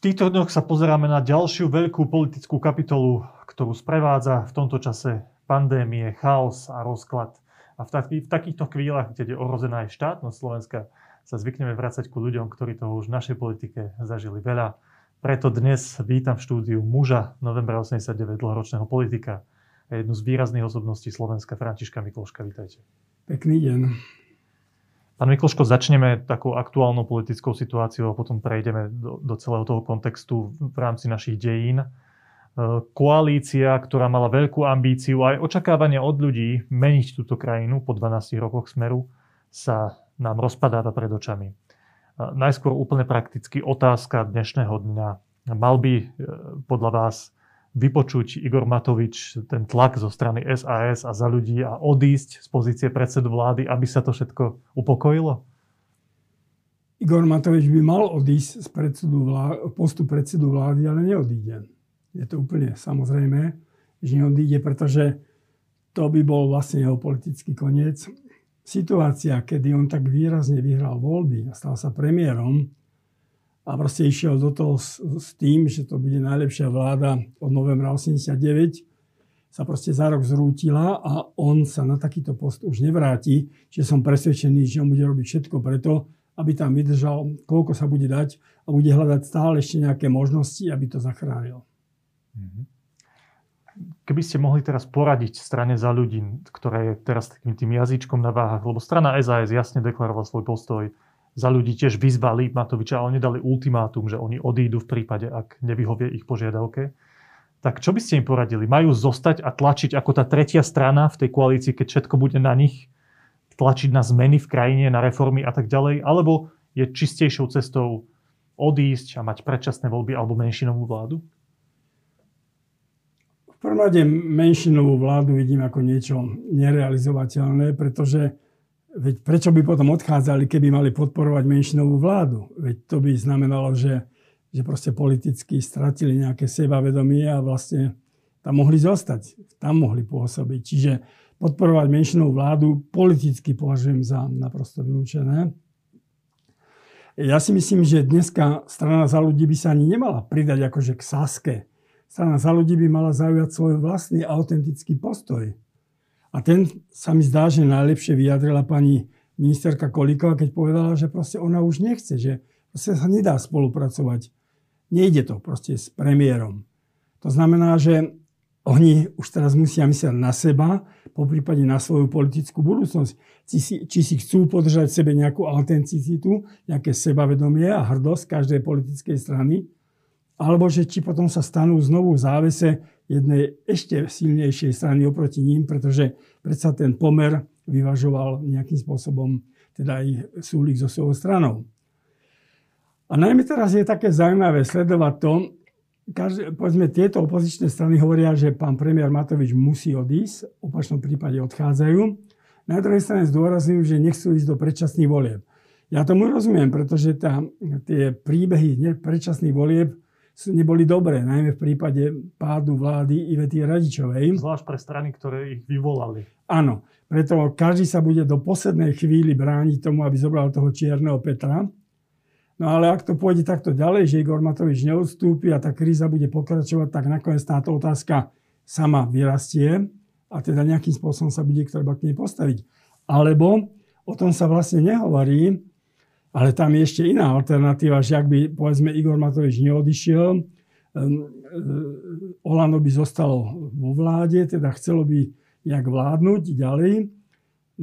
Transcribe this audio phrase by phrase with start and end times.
[0.00, 5.28] V týchto dňoch sa pozeráme na ďalšiu veľkú politickú kapitolu, ktorú sprevádza v tomto čase
[5.44, 7.36] pandémie, chaos a rozklad.
[7.76, 10.88] A v, taký, v takýchto chvíľach, kde je ohrozená aj štátnosť Slovenska,
[11.28, 14.80] sa zvykneme vrácať ku ľuďom, ktorí toho už v našej politike zažili veľa.
[15.20, 19.44] Preto dnes vítam v štúdiu muža novembra 89 dlhoročného politika
[19.92, 22.40] a jednu z výrazných osobností Slovenska, Františka Mikloška.
[22.48, 22.80] Vítajte.
[23.28, 23.80] Pekný deň.
[25.20, 30.56] Pán Mikloško, začneme takou aktuálnou politickou situáciou a potom prejdeme do, do celého toho kontextu
[30.56, 31.84] v rámci našich dejín.
[31.84, 31.86] E,
[32.96, 38.72] koalícia, ktorá mala veľkú ambíciu aj očakávania od ľudí meniť túto krajinu po 12 rokoch
[38.72, 39.12] smeru,
[39.52, 41.52] sa nám rozpadáva pred očami.
[41.52, 41.54] E,
[42.16, 45.08] najskôr úplne prakticky otázka dnešného dňa.
[45.52, 46.04] Mal by e,
[46.64, 47.36] podľa vás
[47.74, 52.88] vypočuť Igor Matovič ten tlak zo strany SAS a za ľudí a odísť z pozície
[52.90, 55.46] predsedu vlády, aby sa to všetko upokojilo?
[57.00, 61.64] Igor Matovič by mal odísť z predsedu vlády, postu predsedu vlády, ale neodíde.
[62.12, 63.54] Je to úplne samozrejme,
[64.02, 65.16] že neodíde, pretože
[65.94, 68.04] to by bol vlastne jeho politický koniec.
[68.60, 72.68] Situácia, kedy on tak výrazne vyhral voľby a stal sa premiérom,
[73.70, 77.94] a proste išiel do toho s, s tým, že to bude najlepšia vláda od novembra
[77.94, 78.82] 89,
[79.50, 84.02] sa proste za rok zrútila a on sa na takýto post už nevráti, že som
[84.02, 88.74] presvedčený, že on bude robiť všetko preto, aby tam vydržal, koľko sa bude dať a
[88.74, 91.62] bude hľadať stále ešte nejaké možnosti, aby to zachránil.
[92.34, 92.66] Mhm.
[94.04, 98.34] Keby ste mohli teraz poradiť strane za ľudí, ktorá je teraz takým tým jazyčkom na
[98.34, 100.84] váhach, lebo strana SAS jasne deklarovala svoj postoj,
[101.34, 106.10] za ľudí tiež vyzvali Matoviča, ale nedali ultimátum, že oni odídu v prípade, ak nevyhovie
[106.10, 106.90] ich požiadavke.
[107.60, 108.64] Tak čo by ste im poradili?
[108.64, 112.56] Majú zostať a tlačiť ako tá tretia strana v tej koalícii, keď všetko bude na
[112.56, 112.88] nich?
[113.60, 116.00] Tlačiť na zmeny v krajine, na reformy a tak ďalej?
[116.00, 118.08] Alebo je čistejšou cestou
[118.56, 121.20] odísť a mať predčasné voľby alebo menšinovú vládu?
[123.48, 126.16] V prvom rade menšinovú vládu vidím ako niečo
[126.48, 128.32] nerealizovateľné, pretože
[128.90, 132.50] Veď prečo by potom odchádzali, keby mali podporovať menšinovú vládu?
[132.58, 134.02] Veď to by znamenalo, že,
[134.50, 137.94] že proste politicky stratili nejaké sebavedomie a vlastne
[138.42, 140.60] tam mohli zostať, tam mohli pôsobiť.
[140.60, 140.92] Čiže
[141.38, 145.54] podporovať menšinovú vládu politicky považujem za naprosto vylúčené.
[147.20, 151.02] Ja si myslím, že dneska strana za ľudí by sa ani nemala pridať akože k
[151.04, 151.54] Saske.
[152.10, 155.54] Strana za ľudí by mala zaujať svoj vlastný autentický postoj.
[156.30, 161.42] A ten sa mi zdá, že najlepšie vyjadrila pani ministerka Kolíková, keď povedala, že proste
[161.42, 164.30] ona už nechce, že proste sa nedá spolupracovať.
[164.94, 166.66] Nejde to proste s premiérom.
[167.24, 168.14] To znamená, že
[168.68, 170.84] oni už teraz musia myslieť na seba,
[171.16, 173.12] po prípade na svoju politickú budúcnosť.
[173.48, 178.60] Či si, či si chcú podržať v sebe nejakú autenticitu, nejaké sebavedomie a hrdosť každej
[178.62, 179.66] politickej strany,
[180.38, 182.68] alebo že či potom sa stanú znovu v závese
[183.10, 186.14] jednej ešte silnejšej strany oproti ním, pretože
[186.46, 189.42] predsa ten pomer vyvažoval nejakým spôsobom
[189.74, 190.06] teda aj
[190.38, 191.54] súlik so svojou stranou.
[193.10, 195.32] A najmä teraz je také zaujímavé sledovať to,
[196.10, 201.38] každé, povedzme, tieto opozičné strany hovoria, že pán premiér Matovič musí odísť, v opačnom prípade
[201.38, 202.00] odchádzajú.
[202.66, 205.40] Na druhej strane zdôrazňujú, že nechcú ísť do predčasných volieb.
[205.90, 207.42] Ja tomu rozumiem, pretože tá,
[207.82, 209.98] tie príbehy predčasných volieb
[210.48, 212.02] neboli dobré, najmä v prípade
[212.40, 214.40] pádu vlády Ivety Radičovej.
[214.40, 216.24] Zvlášť pre strany, ktoré ich vyvolali.
[216.48, 221.68] Áno, preto každý sa bude do poslednej chvíli brániť tomu, aby zobral toho čierneho Petra.
[222.60, 226.28] No ale ak to pôjde takto ďalej, že Igor Matovič neodstúpi a tá kríza bude
[226.28, 228.32] pokračovať, tak nakoniec táto otázka
[228.64, 229.88] sama vyrastie
[230.28, 232.62] a teda nejakým spôsobom sa bude treba k nej postaviť.
[233.08, 233.72] Alebo
[234.04, 235.69] o tom sa vlastne nehovorí,
[236.30, 240.46] ale tam je ešte iná alternatíva, že ak by, povedzme, Igor Matovič neodišiel,
[242.42, 245.26] Olano by zostalo vo vláde, teda chcelo by
[245.66, 246.94] nejak vládnuť ďalej,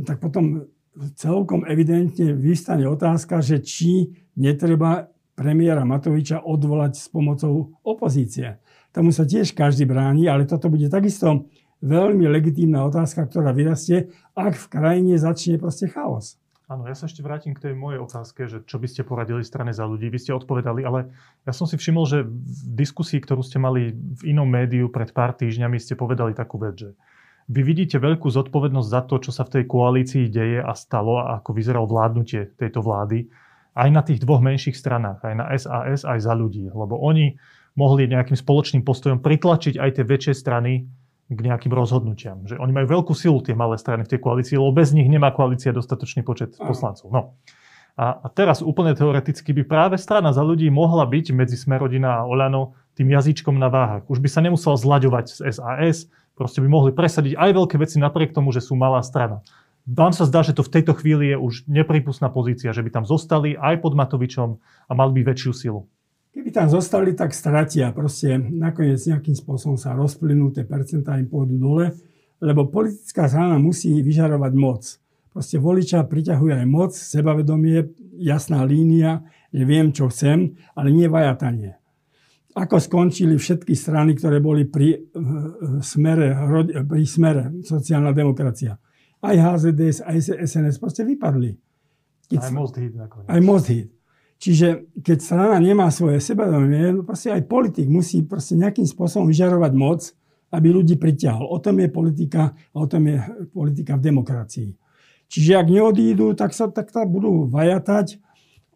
[0.04, 0.68] tak potom
[1.16, 5.08] celkom evidentne vystane otázka, že či netreba
[5.38, 8.58] premiéra Matoviča odvolať s pomocou opozície.
[8.90, 11.46] Tomu sa tiež každý bráni, ale toto bude takisto
[11.86, 16.42] veľmi legitímna otázka, ktorá vyrastie, ak v krajine začne proste chaos.
[16.68, 19.72] Áno, ja sa ešte vrátim k tej mojej otázke, že čo by ste poradili strane
[19.72, 20.12] za ľudí.
[20.12, 21.16] Vy ste odpovedali, ale
[21.48, 25.32] ja som si všimol, že v diskusii, ktorú ste mali v inom médiu pred pár
[25.32, 26.92] týždňami, ste povedali takú vec, že
[27.48, 31.40] vy vidíte veľkú zodpovednosť za to, čo sa v tej koalícii deje a stalo a
[31.40, 33.32] ako vyzeralo vládnutie tejto vlády
[33.78, 36.68] aj na tých dvoch menších stranách, aj na SAS, aj za ľudí.
[36.68, 37.40] Lebo oni
[37.80, 40.84] mohli nejakým spoločným postojom pritlačiť aj tie väčšie strany
[41.28, 42.48] k nejakým rozhodnutiam.
[42.48, 45.36] Že oni majú veľkú silu, tie malé strany v tej koalícii, lebo bez nich nemá
[45.36, 47.12] koalícia dostatočný počet poslancov.
[47.12, 47.22] No.
[47.98, 52.26] A, a teraz úplne teoreticky by práve strana za ľudí mohla byť medzi Smerodina a
[52.30, 54.06] Olano tým jazyčkom na váhach.
[54.08, 55.98] Už by sa nemusel zlaďovať s SAS,
[56.38, 59.42] proste by mohli presadiť aj veľké veci napriek tomu, že sú malá strana.
[59.88, 63.06] Vám sa zdá, že to v tejto chvíli je už nepripustná pozícia, že by tam
[63.08, 65.90] zostali aj pod Matovičom a mali by väčšiu silu.
[66.38, 67.90] Keby tam zostali, tak stratia.
[67.90, 71.98] Proste nakoniec nejakým spôsobom sa rozplynú, tie percentá im pôjdu dole,
[72.38, 74.86] lebo politická strana musí vyžarovať moc.
[75.34, 77.90] Proste voliča priťahuje aj moc, sebavedomie,
[78.22, 81.82] jasná línia, že viem, čo chcem, ale nie vajatanie.
[82.54, 84.94] Ako skončili všetky strany, ktoré boli pri
[85.82, 86.38] smere,
[86.86, 88.78] pri smere sociálna demokracia
[89.22, 91.58] aj HZDS, aj SNS proste vypadli.
[92.28, 93.28] Keď aj Most Hit nakoniec.
[93.32, 93.90] Aj Most Hit.
[94.38, 99.74] Čiže keď strana nemá svoje sebavedomie, no proste aj politik musí proste nejakým spôsobom vyžarovať
[99.74, 100.02] moc,
[100.54, 101.50] aby ľudí priťahol.
[101.50, 103.18] O tom je politika a o tom je
[103.50, 104.70] politika v demokracii.
[105.28, 108.22] Čiže ak neodídu, tak sa tak sa budú vajatať.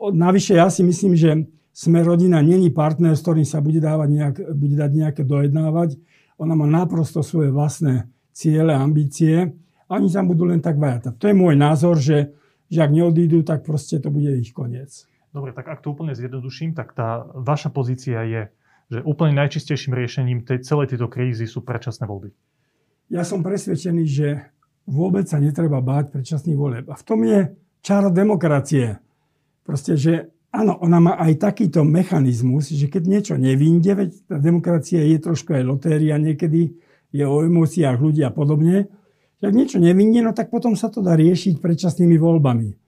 [0.01, 4.35] Navyše ja si myslím, že sme rodina není partner, s ktorým sa bude, dávať nejak,
[4.57, 5.95] bude dať nejaké dojednávať.
[6.41, 9.55] Ona má naprosto svoje vlastné ciele, ambície
[9.87, 11.15] a oni tam budú len tak vajatať.
[11.15, 12.35] To je môj názor, že,
[12.67, 15.07] že ak neodídu, tak proste to bude ich koniec.
[15.31, 18.41] Dobre, tak ak to úplne zjednoduším, tak tá vaša pozícia je,
[18.91, 22.35] že úplne najčistejším riešením tej, celej tejto krízy sú predčasné voľby.
[23.07, 24.51] Ja som presvedčený, že
[24.83, 26.85] vôbec sa netreba báť predčasných volieb.
[26.91, 28.99] A v tom je čaro demokracie.
[29.63, 34.99] Proste, že áno, ona má aj takýto mechanizmus, že keď niečo nevinde, veď tá demokracia
[34.99, 36.75] je trošku aj lotéria niekedy,
[37.11, 38.87] je o emóciách ľudí a podobne,
[39.41, 42.80] ak niečo nevinne, no tak potom sa to dá riešiť predčasnými voľbami.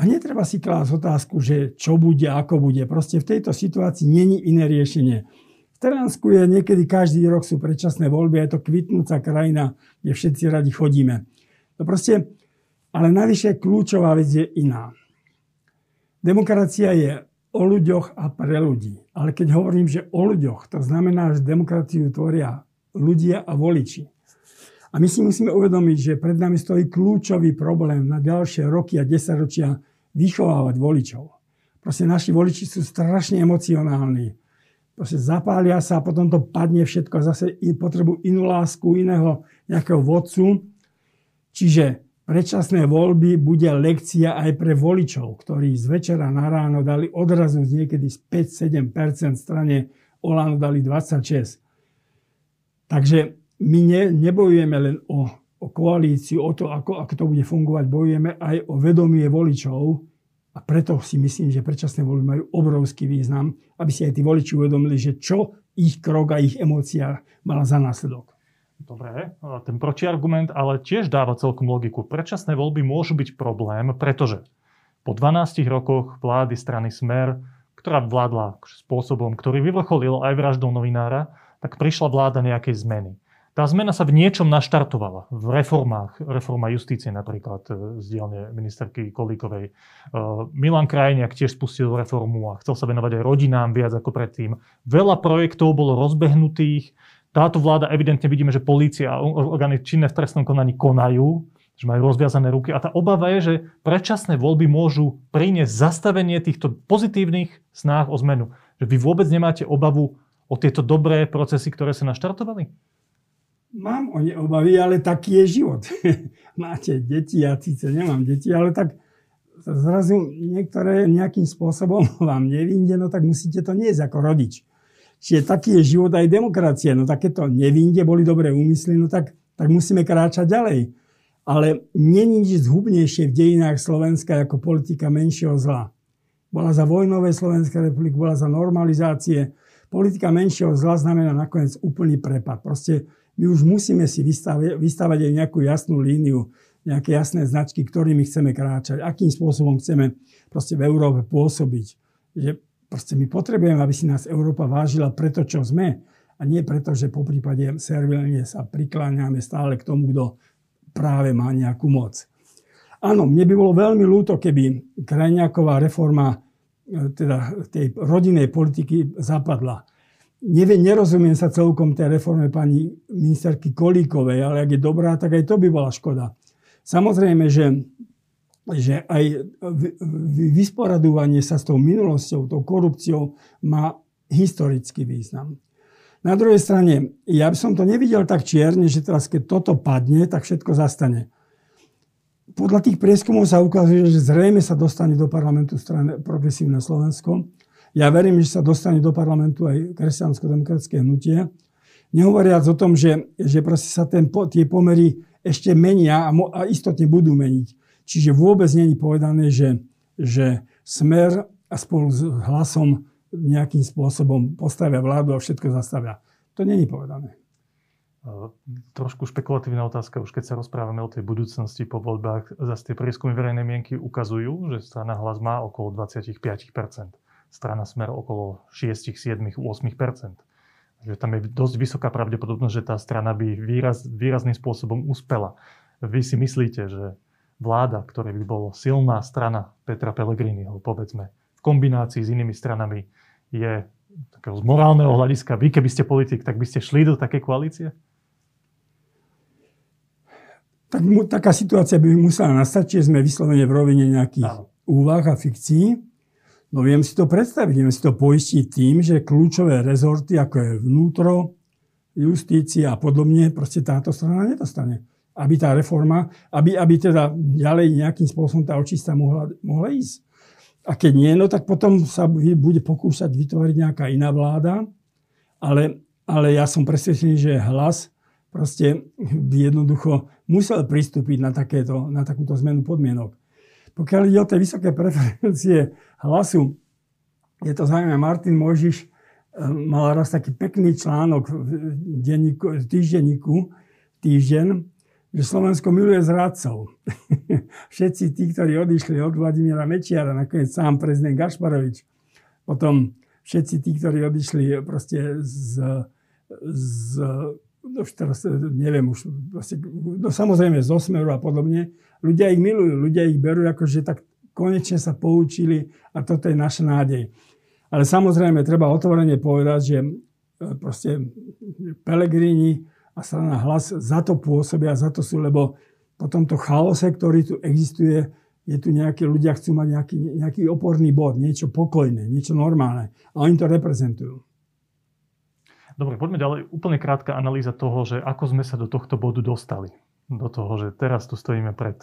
[0.00, 2.88] A netreba si klásť otázku, že čo bude, ako bude.
[2.88, 5.28] Proste v tejto situácii není iné riešenie.
[5.76, 10.44] V Taliansku je niekedy každý rok sú predčasné voľby, je to kvitnúca krajina, kde všetci
[10.48, 11.28] radi chodíme.
[11.76, 12.32] No proste,
[12.96, 14.88] ale navyše kľúčová vec je iná.
[16.24, 17.20] Demokracia je
[17.52, 19.04] o ľuďoch a pre ľudí.
[19.12, 22.64] Ale keď hovorím, že o ľuďoch, to znamená, že demokraciu tvoria
[22.96, 24.08] ľudia a voliči.
[24.90, 29.04] A my si musíme uvedomiť, že pred nami stojí kľúčový problém na ďalšie roky a
[29.04, 31.24] desaťročia vychovávať voličov.
[31.80, 34.36] Proste naši voliči sú strašne emocionálni.
[34.92, 40.04] Proste zapália sa a potom to padne všetko a zase potrebujú inú lásku, iného nejakého
[40.04, 40.60] vodcu.
[41.56, 47.64] Čiže predčasné voľby bude lekcia aj pre voličov, ktorí z večera na ráno dali odrazu
[47.64, 48.28] z niekedy z
[48.92, 49.88] 5-7% strane
[50.20, 52.92] Olano dali 26.
[52.92, 53.18] Takže
[53.64, 58.30] my ne, nebojujeme len o, o koalíciu, o to, ako, ako to bude fungovať, bojujeme
[58.40, 60.00] aj o vedomie voličov
[60.56, 64.56] a preto si myslím, že predčasné voľby majú obrovský význam, aby si aj tí voliči
[64.56, 68.32] uvedomili, že čo ich krok a ich emócia mala za následok.
[68.80, 69.36] Dobre,
[69.68, 72.00] ten protiargument ale tiež dáva celkom logiku.
[72.00, 74.40] Predčasné voľby môžu byť problém, pretože
[75.04, 77.36] po 12 rokoch vlády strany Smer,
[77.76, 83.12] ktorá vládla spôsobom, ktorý vyvrcholil aj vraždou novinára, tak prišla vláda nejakej zmeny.
[83.60, 85.28] Tá zmena sa v niečom naštartovala.
[85.28, 89.68] V reformách, reforma justície napríklad e, z dielne ministerky Kolíkovej.
[89.68, 89.72] E,
[90.56, 94.56] Milan Krajniak tiež spustil reformu a chcel sa venovať aj rodinám viac ako predtým.
[94.88, 96.96] Veľa projektov bolo rozbehnutých.
[97.36, 101.44] Táto vláda, evidentne vidíme, že polícia a orgány činné v trestnom konaní konajú,
[101.76, 102.72] že majú rozviazané ruky.
[102.72, 108.56] A tá obava je, že predčasné voľby môžu priniesť zastavenie týchto pozitívnych snách o zmenu.
[108.80, 110.16] Že vy vôbec nemáte obavu
[110.48, 112.72] o tieto dobré procesy, ktoré sa naštartovali?
[113.70, 115.86] Mám o ne obavy, ale taký je život.
[116.62, 118.98] Máte deti, ja síce nemám deti, ale tak
[119.62, 124.66] zrazu niektoré nejakým spôsobom vám nevinde, no tak musíte to niesť ako rodič.
[125.20, 126.96] Čiže taký je život aj demokracie.
[126.96, 130.80] No takéto nevinde, boli dobré úmysly, no tak, tak musíme kráčať ďalej.
[131.44, 135.92] Ale není nič zhubnejšie v dejinách Slovenska ako politika menšieho zla.
[136.50, 139.52] Bola za vojnové Slovenská republiky, bola za normalizácie.
[139.92, 142.64] Politika menšieho zla znamená nakoniec úplný prepad.
[142.64, 143.06] Proste
[143.40, 146.52] my už musíme si vystavať, vystavať aj nejakú jasnú líniu,
[146.84, 150.12] nejaké jasné značky, ktorými chceme kráčať, akým spôsobom chceme
[150.52, 151.86] proste v Európe pôsobiť.
[152.36, 152.50] Že
[152.92, 156.04] proste my potrebujeme, aby si nás Európa vážila preto, čo sme
[156.36, 160.36] a nie preto, že po prípade servilne sa prikláňame stále k tomu, kto
[160.92, 162.28] práve má nejakú moc.
[163.00, 166.36] Áno, mne by bolo veľmi ľúto, keby krajňáková reforma
[166.84, 169.80] e, teda tej rodinnej politiky zapadla
[170.40, 175.44] neviem, nerozumiem sa celkom tej reforme pani ministerky Kolíkovej, ale ak je dobrá, tak aj
[175.44, 176.32] to by bola škoda.
[176.80, 177.84] Samozrejme, že,
[178.72, 179.52] že aj
[180.56, 183.36] vysporadovanie sa s tou minulosťou, tou korupciou
[183.68, 184.00] má
[184.32, 185.60] historický význam.
[186.20, 190.28] Na druhej strane, ja by som to nevidel tak čierne, že teraz keď toto padne,
[190.28, 191.32] tak všetko zastane.
[192.52, 197.48] podľa tých prieskumov sa ukazuje, že zrejme sa dostane do parlamentu strany Progresívne Slovensko.
[197.94, 201.50] Ja verím, že sa dostane do parlamentu aj kresťansko-demokratické hnutie.
[202.14, 206.66] Nehovoriac o tom, že, že proste sa ten, tie pomery ešte menia a, mo, a
[206.66, 207.74] istotne budú meniť.
[208.06, 209.82] Čiže vôbec není povedané, že,
[210.18, 216.18] že smer a spolu s hlasom nejakým spôsobom postavia vládu a všetko zastavia.
[216.58, 217.38] To není povedané.
[218.92, 223.32] Trošku špekulatívna otázka, už keď sa rozprávame o tej budúcnosti po voľbách, zase tie prieskumy
[223.32, 227.16] verejnej mienky ukazujú, že strana hlas má okolo 25%,
[227.50, 230.38] strana smer okolo 6, 7, 8%.
[231.00, 235.56] Že tam je dosť vysoká pravdepodobnosť, že tá strana by výraz, výrazným spôsobom uspela.
[236.00, 237.04] Vy si myslíte, že
[237.60, 243.04] vláda, ktorá by bola silná strana Petra Pellegriniho, povedzme, v kombinácii s inými stranami,
[243.52, 243.84] je
[244.32, 247.92] takého z morálneho hľadiska, vy keby ste politik, tak by ste šli do také koalície?
[250.90, 254.74] tak mu, taká situácia by musela nastať, čiže sme vyslovene v rovine nejakých Áno.
[254.90, 256.02] úvah a fikcií.
[256.70, 260.72] No viem si to predstaviť, viem si to poistiť tým, že kľúčové rezorty, ako je
[260.78, 261.34] vnútro,
[262.14, 265.02] justícia a podobne, proste táto strana nedostane.
[265.34, 270.22] Aby tá reforma, aby, aby teda ďalej nejakým spôsobom tá očista mohla, mohla ísť.
[270.86, 274.86] A keď nie, no tak potom sa bude pokúšať vytvoriť nejaká iná vláda,
[275.60, 278.10] ale, ale ja som presvedčený, že hlas
[278.50, 279.06] proste
[279.50, 283.39] jednoducho musel pristúpiť na, takéto, na takúto zmenu podmienok.
[283.94, 286.76] Pokiaľ ide o tie vysoké preferencie hlasu,
[287.60, 289.08] je to zaujímavé, Martin Možiš eh,
[289.68, 291.70] mal raz taký pekný článok v,
[292.24, 293.54] denníku, v týždenníku,
[294.20, 294.66] týždeň,
[295.30, 296.96] že Slovensko miluje zradcov.
[297.94, 302.02] Všetci tí, ktorí odišli od Vladimíra Mečiara, nakoniec sám prezident Gašparovič,
[302.66, 305.80] potom všetci tí, ktorí odišli proste z,
[306.70, 307.18] z
[307.82, 309.80] no už teraz e, neviem, už vlastne,
[310.20, 315.00] no samozrejme z osmeru a podobne, ľudia ich milujú, ľudia ich berú ako, tak konečne
[315.00, 317.32] sa poučili a toto je naša nádej.
[317.90, 320.06] Ale samozrejme, treba otvorene povedať, že e,
[320.78, 321.18] proste
[322.06, 322.78] Pelegrini
[323.16, 325.74] a strana hlas za to pôsobia, za to sú, lebo
[326.14, 328.28] po tomto chaose, ktorý tu existuje,
[328.68, 333.10] je tu nejaké, ľudia chcú mať nejaký, nejaký oporný bod, niečo pokojné, niečo normálne.
[333.34, 334.44] A oni to reprezentujú.
[335.98, 336.60] Dobre, poďme ďalej.
[336.70, 339.90] Úplne krátka analýza toho, že ako sme sa do tohto bodu dostali.
[340.30, 341.98] Do toho, že teraz tu stojíme pred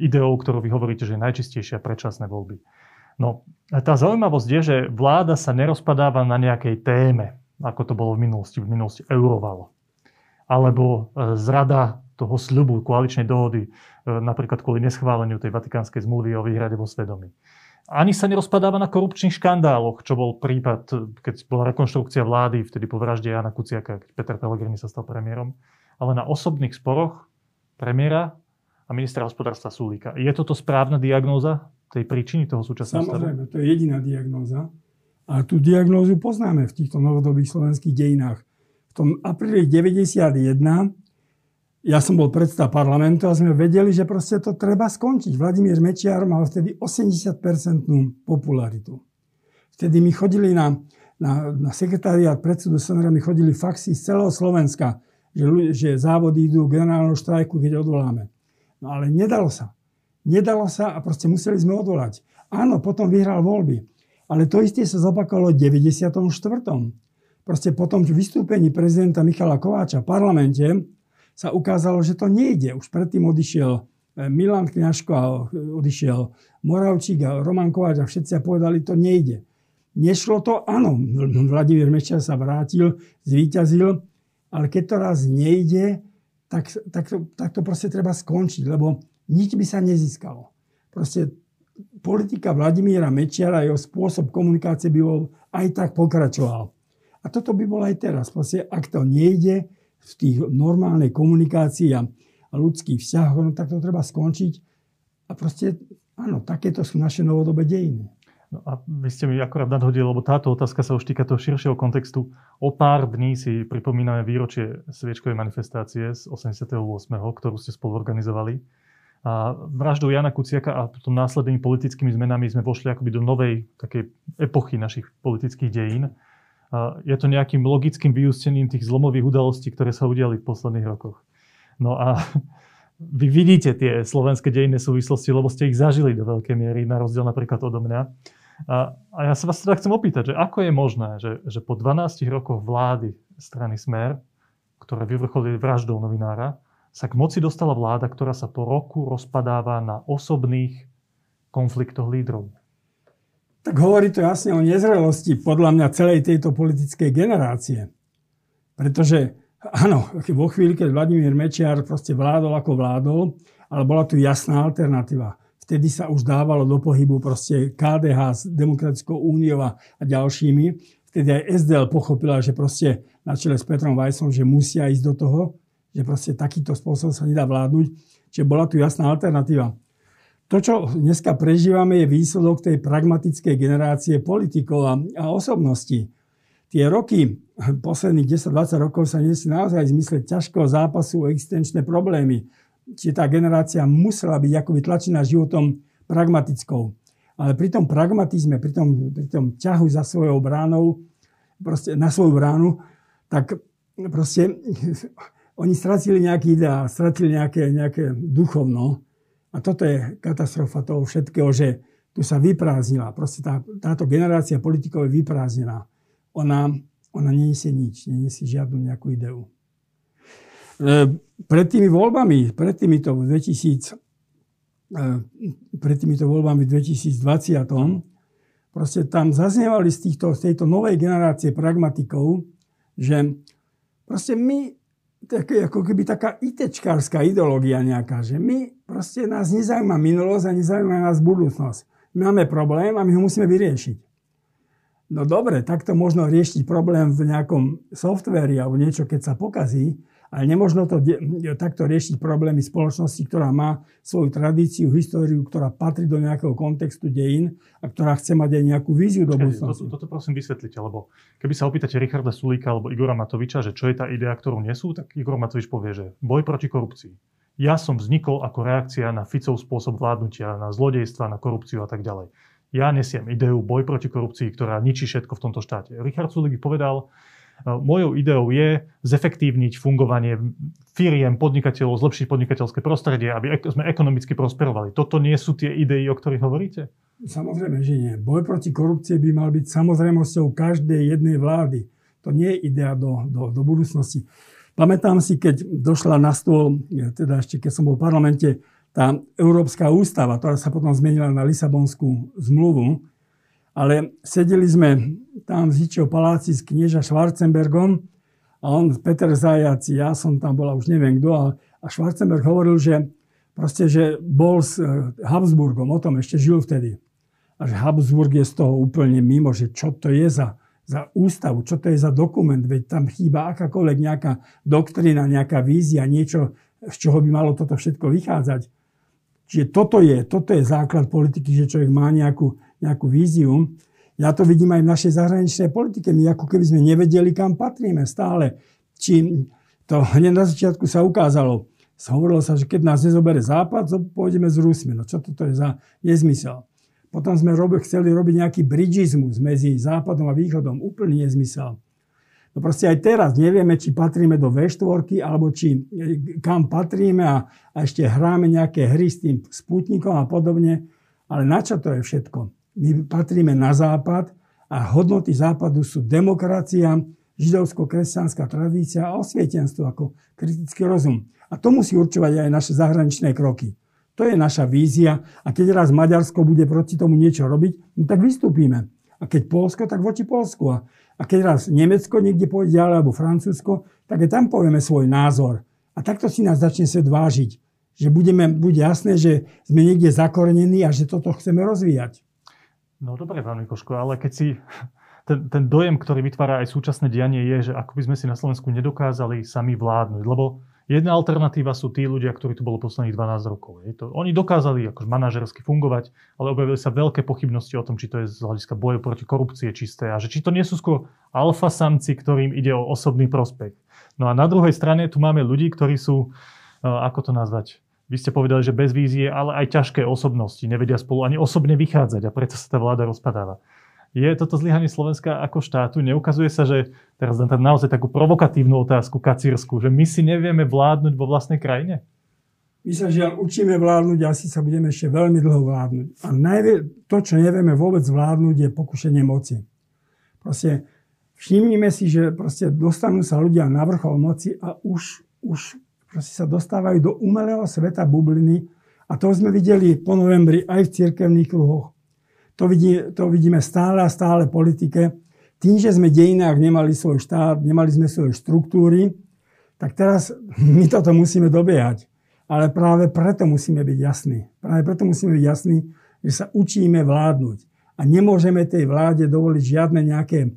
[0.00, 2.56] ideou, ktorú vy hovoríte, že je najčistejšia predčasné voľby.
[3.20, 8.24] No, tá zaujímavosť je, že vláda sa nerozpadáva na nejakej téme, ako to bolo v
[8.24, 9.68] minulosti, v minulosti eurovalo.
[10.48, 13.70] Alebo e, zrada toho sľubu koaličnej dohody, e,
[14.08, 17.28] napríklad kvôli neschváleniu tej vatikánskej zmluvy o výhrade vo svedomí
[17.90, 23.02] ani sa nerozpadáva na korupčných škandáloch, čo bol prípad, keď bola rekonštrukcia vlády, vtedy po
[23.02, 25.58] vražde Jana Kuciaka, keď Peter Pellegrini sa stal premiérom,
[25.98, 27.26] ale na osobných sporoch
[27.80, 28.36] premiéra
[28.84, 30.12] a ministra hospodárstva Sulíka.
[30.20, 33.16] Je toto správna diagnóza tej príčiny toho súčasného stavu?
[33.16, 34.68] Samozrejme, to je jediná diagnóza.
[35.24, 38.44] A tú diagnózu poznáme v týchto novodobých slovenských dejinách.
[38.90, 40.60] V tom apríli 91
[41.80, 45.32] ja som bol predstav parlamentu a sme vedeli, že proste to treba skončiť.
[45.32, 49.00] Vladimír Mečiar mal vtedy 80-percentnú popularitu.
[49.72, 50.76] Vtedy mi chodili na,
[51.16, 55.00] na, na sekretariat predsedu Senera, mi chodili faxy z celého Slovenska,
[55.34, 58.30] že, že závody idú generálnu štrajku, keď odvoláme.
[58.82, 59.72] No ale nedalo sa.
[60.26, 62.20] Nedalo sa a proste museli sme odvolať.
[62.50, 63.86] Áno, potom vyhral voľby.
[64.30, 66.14] Ale to isté sa zopakovalo v 94.
[67.42, 70.66] Proste potom v vystúpení prezidenta Michala Kováča v parlamente
[71.34, 72.76] sa ukázalo, že to nejde.
[72.76, 76.30] Už predtým odišiel eh, Milan Kňažko a eh, odišiel
[76.62, 79.42] Moravčík a Roman Kováč a všetci povedali, to nejde.
[79.98, 80.94] Nešlo to, áno,
[81.50, 83.98] Vladimír Meščar sa vrátil, zvíťazil,
[84.50, 86.02] ale keď to raz nejde,
[86.50, 88.98] tak, tak, to, tak to proste treba skončiť, lebo
[89.30, 90.50] nič by sa nezískalo.
[90.90, 91.30] Proste
[92.02, 96.74] politika Vladimíra Mečiara a jeho spôsob komunikácie by bol aj tak pokračoval.
[97.20, 98.26] A toto by bolo aj teraz.
[98.34, 102.08] Proste, ak to nejde, v tých normálnej komunikácii a,
[102.50, 104.52] ľudských vzťahoch, no tak to treba skončiť.
[105.30, 105.78] A proste,
[106.18, 108.10] áno, takéto sú naše novodobé dejiny.
[108.50, 111.78] No a vy ste mi akorát nadhodili, lebo táto otázka sa už týka toho širšieho
[111.78, 112.34] kontextu.
[112.58, 116.74] O pár dní si pripomíname výročie sviečkovej manifestácie z 88.,
[117.14, 118.58] ktorú ste spolu organizovali.
[119.22, 124.10] A vraždou Jana Kuciaka a potom následnými politickými zmenami sme vošli akoby do novej takej
[124.42, 126.10] epochy našich politických dejín
[127.02, 131.18] je to nejakým logickým vyústením tých zlomových udalostí, ktoré sa udiali v posledných rokoch.
[131.82, 132.22] No a
[133.20, 137.26] vy vidíte tie slovenské dejinné súvislosti, lebo ste ich zažili do veľkej miery, na rozdiel
[137.26, 138.00] napríklad odo mňa.
[138.68, 141.78] A, a ja sa vás teda chcem opýtať, že ako je možné, že, že po
[141.78, 144.20] 12 rokoch vlády strany Smer,
[144.80, 150.02] ktoré vyvrcholili vraždou novinára, sa k moci dostala vláda, ktorá sa po roku rozpadáva na
[150.04, 150.90] osobných
[151.54, 152.50] konfliktoch lídrov.
[153.60, 157.92] Tak hovorí to jasne o nezrelosti podľa mňa celej tejto politickej generácie.
[158.74, 163.22] Pretože áno, vo chvíli, keď Vladimír Mečiar proste vládol ako vládol,
[163.70, 165.36] ale bola tu jasná alternatíva.
[165.70, 170.66] Vtedy sa už dávalo do pohybu proste KDH s Demokratickou úniou a ďalšími.
[171.14, 175.14] Vtedy aj SDL pochopila, že proste na čele s Petrom Vajsom, že musia ísť do
[175.14, 175.40] toho,
[175.94, 177.86] že proste takýto spôsob sa nedá vládnuť.
[178.34, 179.70] Čiže bola tu jasná alternatíva.
[180.50, 186.10] To, čo dneska prežívame, je výsledok tej pragmatickej generácie politikov a, a osobností.
[186.66, 187.38] Tie roky,
[187.78, 192.50] posledných 10-20 rokov sa nesli naozaj v zmysle ťažkého zápasu o existenčné problémy.
[192.96, 195.78] Čiže tá generácia musela byť akoby tlačená životom
[196.10, 196.90] pragmatickou.
[197.40, 201.00] Ale pri tom pragmatizme, pri tom, pri tom ťahu za svojou bránou,
[201.62, 202.82] proste na svoju bránu,
[203.30, 203.56] tak
[204.10, 204.50] proste
[205.62, 209.00] oni stratili nejaký ideál, stratili nejaké, nejaké duchovno.
[209.50, 211.80] A toto je katastrofa toho všetkého, že
[212.10, 213.14] tu sa vyprázdnila.
[213.14, 215.86] Proste tá, táto generácia politikov je vyprázdnená.
[216.34, 216.70] Ona,
[217.14, 219.46] ona neniesie nič, neniesie žiadnu nejakú ideu.
[220.80, 221.12] E,
[221.44, 224.00] pred tými voľbami, pred týmito 2000,
[224.88, 225.04] e,
[225.76, 228.00] pred týmito voľbami v 2020,
[228.72, 232.48] proste tam zaznievali z, týchto, z tejto novej generácie pragmatikov,
[232.96, 233.36] že
[234.08, 234.72] proste my
[235.28, 241.12] také, ako keby taká itečkárska ideológia nejaká, že my proste nás nezaujíma minulosť a nezaujíma
[241.12, 241.84] nás budúcnosť.
[242.16, 243.98] My máme problém a my ho musíme vyriešiť.
[245.10, 249.98] No dobre, takto možno riešiť problém v nejakom softveri alebo niečo, keď sa pokazí,
[250.30, 251.18] ale nemožno to de-
[251.58, 257.58] takto riešiť problémy spoločnosti, ktorá má svoju tradíciu, históriu, ktorá patrí do nejakého kontextu dejín
[257.82, 259.90] a ktorá chce mať aj nejakú víziu do budúcnosti.
[259.90, 261.10] Toto, toto prosím vysvetlite, lebo
[261.42, 264.94] keby sa opýtate Richarda Sulíka alebo Igora Matoviča, že čo je tá idea, ktorú nesú,
[264.94, 267.12] tak Igor Matovič povie, že boj proti korupcii.
[267.60, 272.00] Ja som vznikol ako reakcia na Ficov spôsob vládnutia, na zlodejstva, na korupciu a tak
[272.00, 272.32] ďalej.
[272.70, 275.98] Ja nesiem ideu boj proti korupcii, ktorá ničí všetko v tomto štáte.
[275.98, 277.10] Richard Sulík povedal,
[277.66, 280.36] mojou ideou je zefektívniť fungovanie
[280.96, 284.92] firiem, podnikateľov, zlepšiť podnikateľské prostredie, aby sme ekonomicky prosperovali.
[284.92, 286.92] Toto nie sú tie idei, o ktorých hovoríte?
[287.20, 288.14] Samozrejme, že nie.
[288.16, 291.84] Boj proti korupcie by mal byť samozrejmosťou každej jednej vlády.
[292.24, 294.24] To nie je idea do, do, do budúcnosti.
[294.72, 298.48] Pamätám si, keď došla na stôl, teda ešte keď som bol v parlamente,
[298.90, 303.04] tá Európska ústava, ktorá sa potom zmenila na Lisabonskú zmluvu,
[303.74, 305.14] ale sedeli sme
[305.46, 308.02] tam v Zičov paláci s knieža Schwarzenbergom
[308.60, 312.76] a on, Peter Zajac, ja som tam bola, už neviem kto, a, a Schwarzenberg hovoril,
[312.76, 313.08] že
[313.56, 314.84] proste, že bol s e,
[315.24, 317.00] Habsburgom, o tom ešte žil vtedy.
[317.60, 321.64] A že Habsburg je z toho úplne mimo, že čo to je za, za ústavu,
[321.64, 324.32] čo to je za dokument, veď tam chýba akákoľvek nejaká
[324.64, 328.68] doktrína, nejaká vízia, niečo, z čoho by malo toto všetko vychádzať.
[329.50, 333.70] Čiže toto je, toto je základ politiky, že človek má nejakú, nejakú víziu.
[334.20, 336.12] Ja to vidím aj v našej zahraničnej politike.
[336.12, 338.60] My ako keby sme nevedeli, kam patríme stále.
[339.00, 339.44] Či
[339.88, 341.68] to hneď na začiatku sa ukázalo.
[342.00, 344.96] Hovorilo sa, že keď nás nezoberie západ, pôjdeme z Rusmi.
[344.96, 346.64] No čo toto je za nezmysel?
[347.12, 350.80] Potom sme robi, chceli robiť nejaký bridžizmus medzi západom a východom.
[350.80, 351.76] Úplný nezmysel.
[352.50, 355.86] No proste aj teraz nevieme, či patríme do V4, alebo či
[356.42, 360.86] kam patríme a, a ešte hráme nejaké hry s tým sputnikom a podobne.
[361.30, 362.59] Ale na čo to je všetko?
[362.76, 364.30] My patríme na západ
[364.70, 366.94] a hodnoty západu sú demokracia,
[367.40, 371.24] židovsko-kresťanská tradícia a osvietenstvo ako kritický rozum.
[371.50, 373.74] A to musí určovať aj naše zahraničné kroky.
[374.14, 378.20] To je naša vízia a keď raz Maďarsko bude proti tomu niečo robiť, no tak
[378.20, 378.92] vystúpime.
[379.20, 380.72] A keď Polsko, tak voči Polsku.
[380.72, 380.84] A,
[381.16, 385.64] a keď raz Nemecko niekde pôjde ďalej, alebo Francúzsko, tak aj tam povieme svoj názor.
[385.96, 387.60] A takto si nás začne svet vážiť.
[388.00, 392.24] Že budeme, bude jasné, že sme niekde zakorenení a že toto chceme rozvíjať.
[393.00, 394.46] No dobre, pán Mikoško, ale keď si
[395.24, 398.36] ten, ten dojem, ktorý vytvára aj súčasné dianie, je, že ako by sme si na
[398.36, 400.20] Slovensku nedokázali sami vládnuť.
[400.20, 403.88] Lebo jedna alternatíva sú tí ľudia, ktorí tu boli posledných 12 rokov.
[403.88, 408.10] Je to, oni dokázali akož manažersky fungovať, ale objavili sa veľké pochybnosti o tom, či
[408.10, 411.08] to je z hľadiska boja proti korupcie čisté a že či to nie sú skôr
[411.32, 413.80] alfa samci, ktorým ide o osobný prospekt.
[414.20, 418.16] No a na druhej strane tu máme ľudí, ktorí sú, eh, ako to nazvať, vy
[418.18, 422.34] ste povedali, že bez vízie, ale aj ťažké osobnosti nevedia spolu ani osobne vychádzať a
[422.34, 423.62] preto sa tá vláda rozpadáva.
[424.10, 426.02] Je toto zlyhanie Slovenska ako štátu?
[426.02, 430.66] Neukazuje sa, že teraz dám tam naozaj takú provokatívnu otázku kacírsku, že my si nevieme
[430.66, 432.02] vládnuť vo vlastnej krajine?
[432.82, 436.06] My sa žiaľ učíme vládnuť a asi sa budeme ešte veľmi dlho vládnuť.
[436.26, 436.74] A najvie,
[437.06, 439.62] to, čo nevieme vôbec vládnuť, je pokušenie moci.
[440.42, 440.88] Proste
[441.38, 445.78] všimnime si, že proste dostanú sa ľudia na vrchol moci a už, už
[446.10, 448.66] proste sa dostávajú do umelého sveta bubliny
[449.06, 451.94] a to sme videli po novembri aj v cirkevných kruhoch.
[452.58, 455.02] To, vidí, to vidíme stále a stále v politike.
[455.62, 459.14] Tým, že sme dejinách nemali svoj štát, nemali sme svoje štruktúry,
[459.80, 460.34] tak teraz
[460.76, 462.10] my toto musíme dobiehať.
[462.50, 464.40] Ale práve preto musíme byť jasní.
[464.58, 465.78] Práve preto musíme byť jasní,
[466.26, 467.58] že sa učíme vládnuť.
[467.94, 470.50] A nemôžeme tej vláde dovoliť žiadne nejaké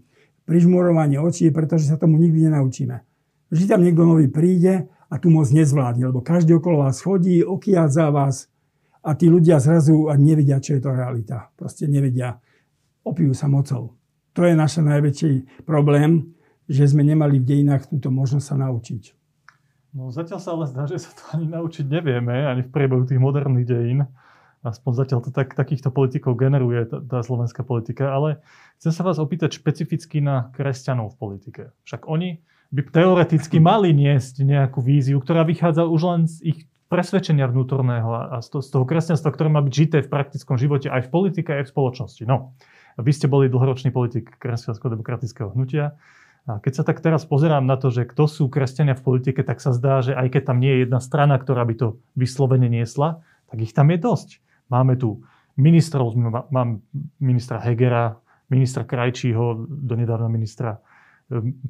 [0.43, 3.05] prižmurovanie očí, pretože sa tomu nikdy nenaučíme.
[3.53, 8.09] Vždy tam niekto nový príde a tu moc nezvládne, lebo každý okolo vás chodí, za
[8.09, 8.49] vás
[9.05, 11.53] a tí ľudia zrazu nevidia, čo je to realita.
[11.53, 12.41] Proste nevedia.
[13.05, 13.93] Opijú sa mocou.
[14.33, 16.33] To je náš najväčší problém,
[16.65, 19.03] že sme nemali v dejinách túto možnosť sa naučiť.
[19.93, 23.21] No zatiaľ sa ale zdá, že sa to ani naučiť nevieme, ani v priebehu tých
[23.21, 23.99] moderných dejín.
[24.63, 28.15] Aspoň zatiaľ to tak, takýchto politikov generuje tá, tá slovenská politika.
[28.15, 28.41] Ale
[28.79, 31.61] chcem sa vás opýtať špecificky na kresťanov v politike.
[31.85, 32.41] Však oni
[32.73, 36.59] by teoreticky mali niesť nejakú víziu, ktorá vychádza už len z ich
[36.89, 40.93] presvedčenia vnútorného a z toho, z toho kresťanstva, ktoré má byť žité v praktickom živote
[40.93, 42.21] aj v politike, aj v spoločnosti.
[42.29, 42.53] No,
[43.01, 45.97] vy ste boli dlhoročný politik kresťansko-demokratického hnutia.
[46.45, 49.63] A keď sa tak teraz pozerám na to, že kto sú kresťania v politike, tak
[49.63, 53.25] sa zdá, že aj keď tam nie je jedna strana, ktorá by to vyslovene niesla,
[53.49, 54.29] tak ich tam je dosť.
[54.69, 55.23] Máme tu
[55.57, 56.13] ministrov,
[56.51, 56.83] mám
[57.17, 58.19] ministra Hegera,
[58.51, 60.77] ministra Krajčího, donedávna ministra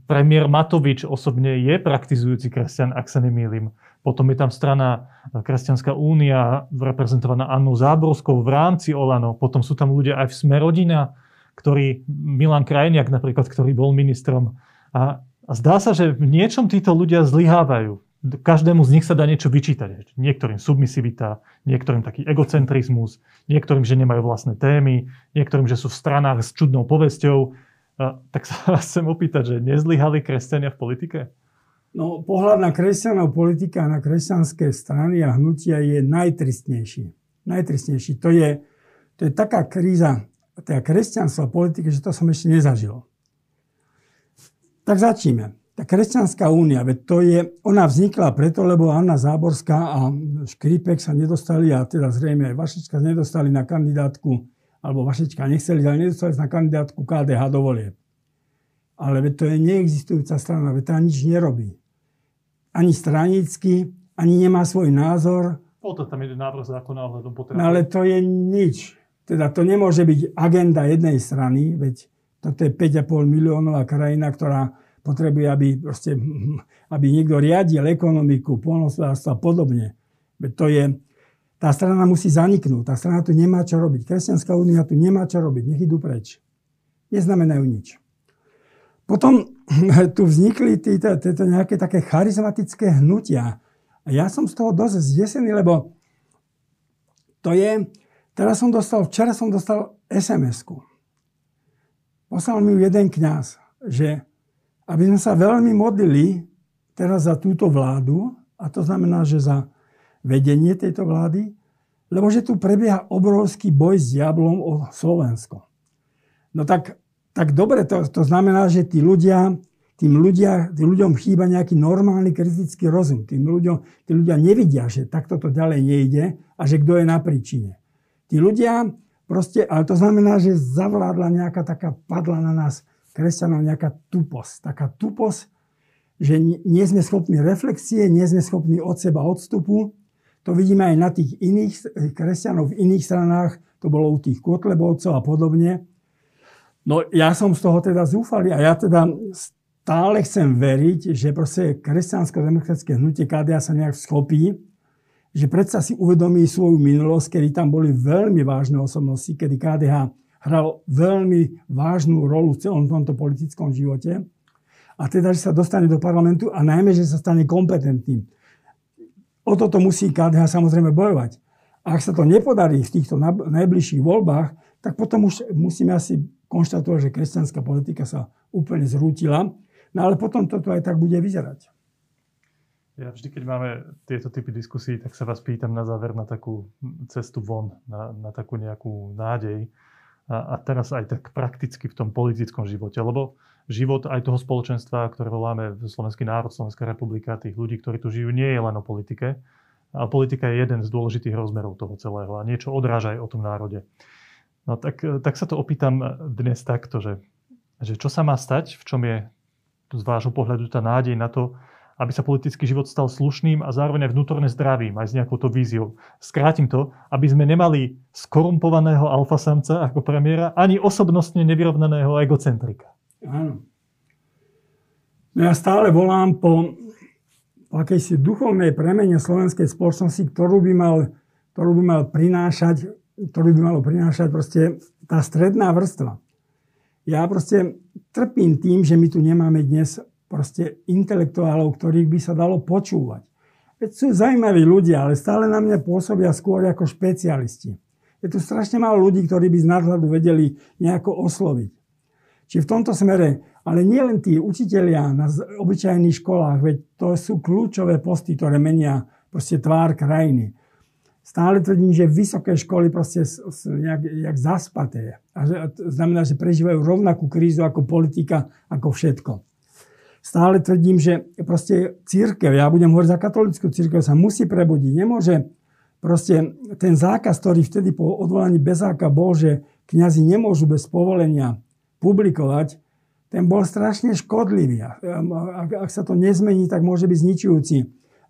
[0.09, 3.71] Premiér Matovič osobne je praktizujúci kresťan, ak sa nemýlim.
[4.03, 9.31] Potom je tam strana Kresťanská únia, reprezentovaná Annou Záborskou v rámci Olano.
[9.31, 11.15] Potom sú tam ľudia aj v Sme rodina,
[11.55, 14.59] ktorý, Milan Krajniak napríklad, ktorý bol ministrom.
[14.91, 18.03] A, a zdá sa, že v niečom títo ľudia zlyhávajú.
[18.23, 20.15] Každému z nich sa dá niečo vyčítať.
[20.15, 23.19] Niektorým submisivita, niektorým taký egocentrizmus,
[23.51, 27.55] niektorým, že nemajú vlastné témy, niektorým, že sú v stranách s čudnou povesťou.
[28.01, 31.19] A, tak sa vás chcem opýtať, že nezlyhali kresťania v politike?
[31.93, 37.05] No, pohľad na kresťanov politika, na kresťanské strany a hnutia je najtristnejší.
[37.45, 38.17] Najtristnejší.
[38.17, 38.65] To je,
[39.13, 40.25] to je taká kríza
[40.61, 43.01] teda kresťanstva politiky, že to som ešte nezažil.
[44.85, 45.57] Tak začneme.
[45.73, 50.13] Tá kresťanská únia, veď to je, ona vznikla preto, lebo Anna Záborská a
[50.45, 54.52] Škripek sa nedostali, a teda zrejme aj Vašečka nedostali na kandidátku,
[54.83, 57.95] alebo Vašečka nechceli, ale nedostali na kandidátku KDH do volieb.
[58.99, 61.79] Ale to je neexistujúca strana, veď tá nič nerobí
[62.73, 65.61] ani stranický, ani nemá svoj názor.
[65.79, 67.61] Bol to tam jeden návrh zákona ohľadom potravín.
[67.61, 68.97] No ale to je nič.
[69.23, 72.09] Teda to nemôže byť agenda jednej strany, veď
[72.43, 76.19] toto je 5,5 miliónová krajina, ktorá potrebuje, aby, proste,
[76.91, 79.95] aby niekto riadil ekonomiku, polnospodárstvo a podobne.
[80.43, 80.99] To je,
[81.63, 82.91] tá strana musí zaniknúť.
[82.91, 84.03] Tá strana tu nemá čo robiť.
[84.03, 85.63] Kresťanská únia tu nemá čo robiť.
[85.63, 86.43] Nech idú preč.
[87.07, 87.95] Neznamenajú nič.
[89.07, 89.47] Potom
[90.19, 93.63] tu vznikli títo, títo nejaké také charizmatické hnutia.
[94.03, 95.95] A ja som z toho dosť zdesený, lebo
[97.39, 97.87] to je...
[98.35, 100.83] Teraz som dostal, včera som dostal SMS-ku.
[102.27, 104.19] Poslal mi jeden kňaz, že
[104.89, 106.43] aby sme sa veľmi modlili
[106.91, 109.69] teraz za túto vládu, a to znamená, že za
[110.23, 111.51] vedenie tejto vlády,
[112.09, 115.67] lebo že tu prebieha obrovský boj s diablom o Slovensko.
[116.53, 116.97] No tak
[117.33, 119.57] tak dobre, to, to znamená, že tí ľudia,
[119.97, 123.25] tým, ľudia, tým ľuďom chýba nejaký normálny kritický rozum.
[123.25, 127.17] Tým ľuďom, tí ľudia nevidia, že takto to ďalej nejde a že kto je na
[127.17, 127.81] príčine.
[128.29, 128.85] Tí ľudia
[129.25, 132.85] proste, ale to znamená, že zavládla nejaká taká, padla na nás
[133.17, 134.69] kresťanov nejaká tuposť.
[134.69, 135.49] Taká tuposť,
[136.21, 139.97] že nie sme schopní reflexie, nie sme schopní od seba odstupu.
[140.43, 141.73] To vidíme aj na tých iných
[142.11, 145.87] kresťanov v iných stranách, to bolo u tých Kotlebovcov a podobne
[146.83, 151.79] No ja som z toho teda zúfalý a ja teda stále chcem veriť, že proste
[151.79, 154.51] kresťansko-demokratické hnutie KDA sa nejak schopí,
[155.31, 160.11] že predsa si uvedomí svoju minulosť, kedy tam boli veľmi vážne osobnosti, kedy KDH
[160.43, 164.27] hral veľmi vážnu rolu v celom tomto politickom živote.
[164.99, 168.27] A teda, že sa dostane do parlamentu a najmä, že sa stane kompetentným.
[169.43, 171.39] O toto musí KDH samozrejme bojovať.
[171.83, 177.03] A ak sa to nepodarí v týchto najbližších voľbách, tak potom už musíme asi konštatoval,
[177.03, 179.51] že kresťanská politika sa úplne zrútila.
[179.91, 181.67] No ale potom toto aj tak bude vyzerať.
[182.93, 183.69] Ja vždy, keď máme
[184.05, 186.69] tieto typy diskusí, tak sa vás pýtam na záver na takú
[187.09, 189.65] cestu von, na, na takú nejakú nádej.
[190.29, 193.35] A, a teraz aj tak prakticky v tom politickom živote, lebo
[193.71, 198.29] život aj toho spoločenstva, ktoré voláme Slovenský národ, Slovenská republika, tých ľudí, ktorí tu žijú,
[198.31, 199.39] nie je len o politike.
[199.93, 203.45] A politika je jeden z dôležitých rozmerov toho celého a niečo odráža aj o tom
[203.45, 203.85] národe.
[204.65, 206.01] No tak, tak sa to opýtam
[206.33, 207.21] dnes takto, že,
[207.77, 209.27] že čo sa má stať, v čom je
[209.93, 211.53] z vášho pohľadu tá nádej na to,
[212.01, 215.45] aby sa politický život stal slušným a zároveň aj vnútorne zdravým, aj s nejakou to
[215.53, 215.93] víziou.
[216.17, 222.89] Skrátim to, aby sme nemali skorumpovaného alfasamca ako premiéra, ani osobnostne nevyrovnaného egocentrika.
[223.23, 223.63] Áno.
[225.33, 226.77] No ja stále volám po
[227.73, 230.95] akejsi duchovnej premene slovenskej spoločnosti, ktorú by mal,
[231.57, 234.61] ktorú by mal prinášať, ktorú by malo prinášať proste
[235.09, 236.21] tá stredná vrstva.
[237.09, 237.81] Ja proste
[238.13, 239.97] trpím tým, že my tu nemáme dnes
[240.29, 243.25] proste intelektuálov, ktorých by sa dalo počúvať.
[243.81, 247.75] Veď sú zaujímaví ľudia, ale stále na mňa pôsobia skôr ako špecialisti.
[248.23, 251.82] Je tu strašne málo ľudí, ktorí by z nadhľadu vedeli nejako osloviť.
[252.53, 255.25] Či v tomto smere, ale nie len tí učitelia na
[255.57, 260.53] obyčajných školách, veď to sú kľúčové posty, ktoré menia proste tvár krajiny.
[261.25, 265.17] Stále tvrdím, že vysoké školy proste sú nejak, nejak zaspaté.
[265.33, 269.41] A to znamená, že prežívajú rovnakú krízu ako politika, ako všetko
[270.23, 274.91] stále tvrdím, že proste církev, ja budem hovoriť za katolickú církev, sa musí prebudiť.
[274.95, 275.51] Nemôže
[275.99, 281.59] proste ten zákaz, ktorý vtedy po odvolaní Bezáka bol, že kňazi nemôžu bez povolenia
[282.03, 282.83] publikovať,
[283.31, 284.83] ten bol strašne škodlivý.
[284.83, 287.77] Ak, ak sa to nezmení, tak môže byť zničujúci.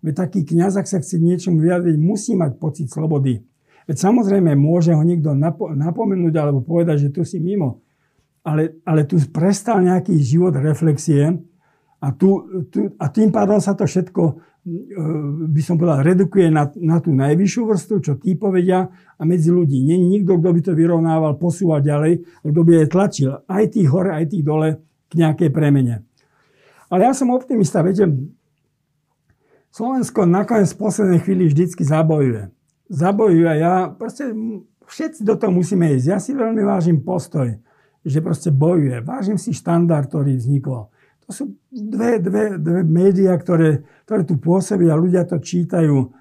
[0.00, 3.42] Veď taký kňaz, ak sa chce niečomu vyjadriť, musí mať pocit slobody.
[3.84, 5.36] Veď samozrejme môže ho niekto
[5.76, 7.84] napomenúť alebo povedať, že tu si mimo.
[8.44, 11.36] Ale, ale tu prestal nejaký život reflexie,
[12.04, 14.22] a, tu, tu, a tým pádom sa to všetko,
[14.64, 19.84] by som povedal, redukuje na, na tú najvyššiu vrstvu, čo tí povedia, a medzi ľudí.
[19.84, 23.88] Nie je nikto, kto by to vyrovnával, posúval ďalej, kto by aj tlačil aj tých
[23.92, 24.80] hore, aj tých dole
[25.12, 26.08] k nejakej premene.
[26.88, 28.08] Ale ja som optimista, viete,
[29.74, 32.48] Slovensko nakoniec v poslednej chvíli vždycky zabojuje.
[32.88, 34.30] Zabojuje a ja proste,
[34.86, 36.06] všetci do toho musíme ísť.
[36.08, 37.58] Ja si veľmi vážim postoj,
[38.00, 39.02] že proste bojuje.
[39.02, 40.93] Vážim si štandard, ktorý vznikol.
[41.24, 46.12] To sú dve, dve, dve médiá, ktoré, ktoré tu pôsobia, ľudia to čítajú.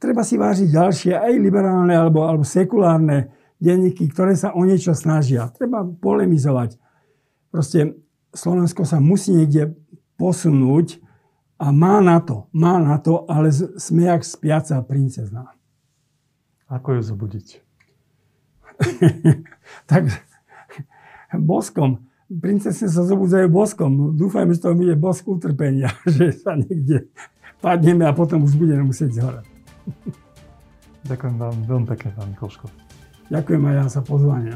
[0.00, 5.52] Treba si vážiť ďalšie, aj liberálne alebo, alebo sekulárne denníky, ktoré sa o niečo snažia.
[5.52, 6.80] Treba polemizovať.
[7.52, 7.96] Proste
[8.32, 9.76] Slovensko sa musí niekde
[10.16, 11.00] posunúť
[11.56, 15.56] a má na to, má na to, ale sme jak spiaca princezná.
[16.68, 17.48] Ako ju zobudiť?
[19.90, 20.12] tak
[21.32, 24.14] boskom princesne sa zobudzajú boskom.
[24.18, 27.10] Dúfajme, že to bude bosk utrpenia, že sa niekde
[27.62, 29.46] padneme a potom už budeme musieť zhorať.
[31.06, 32.66] Ďakujem vám veľmi pekne, pán Mikolško.
[33.30, 34.54] Ďakujem aj ja za pozvanie.